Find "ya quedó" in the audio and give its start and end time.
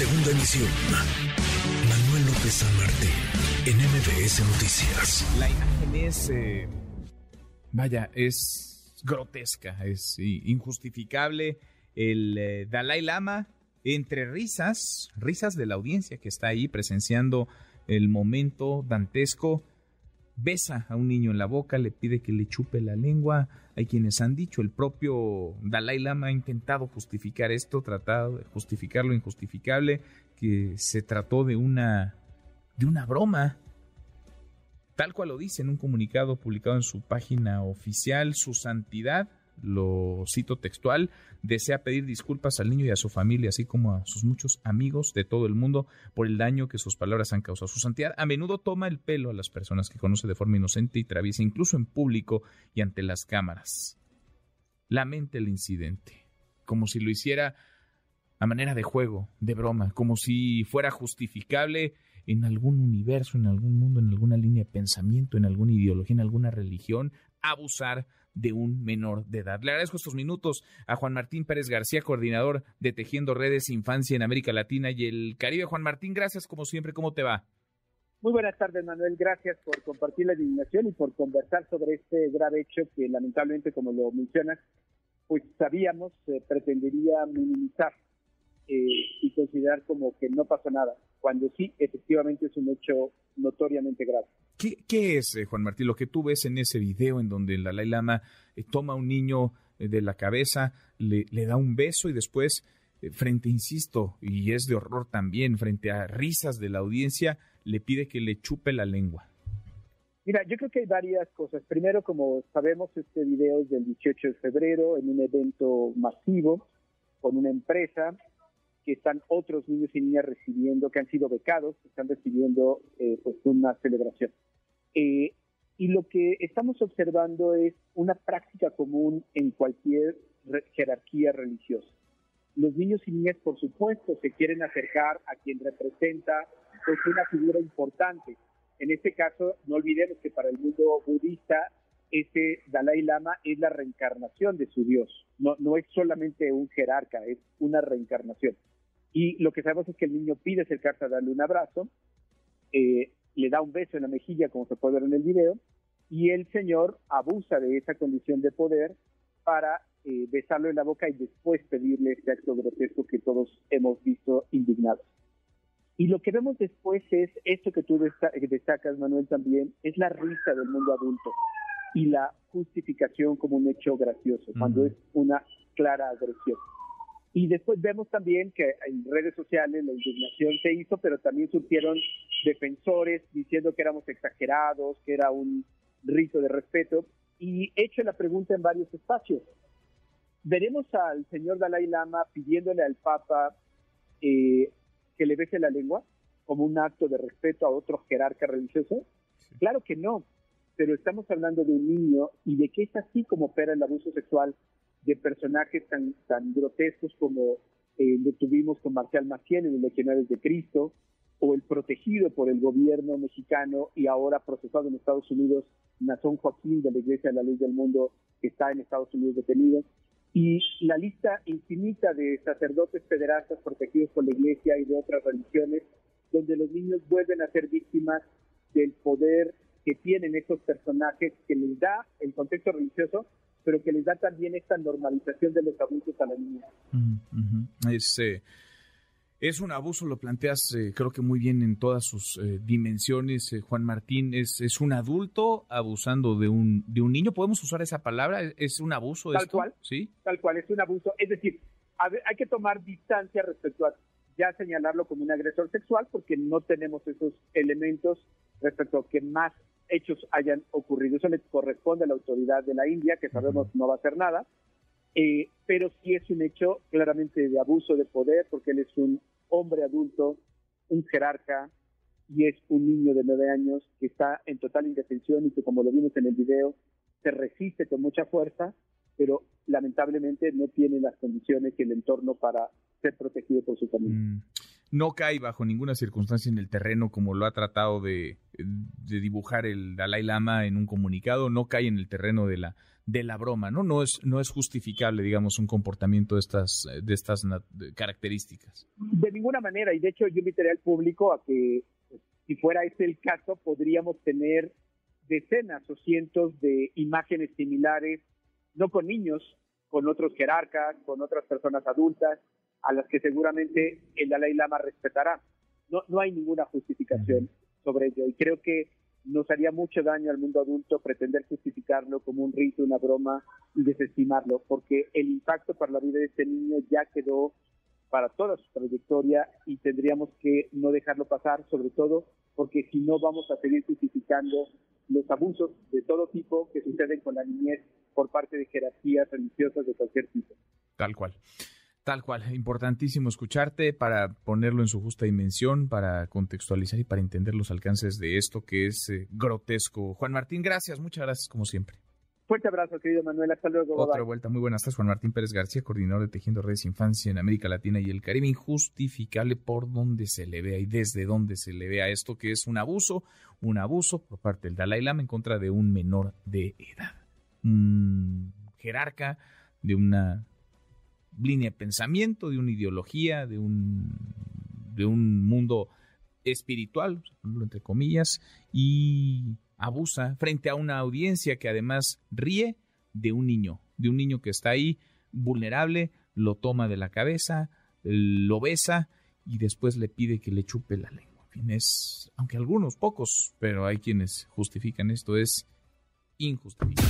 326.90-327.52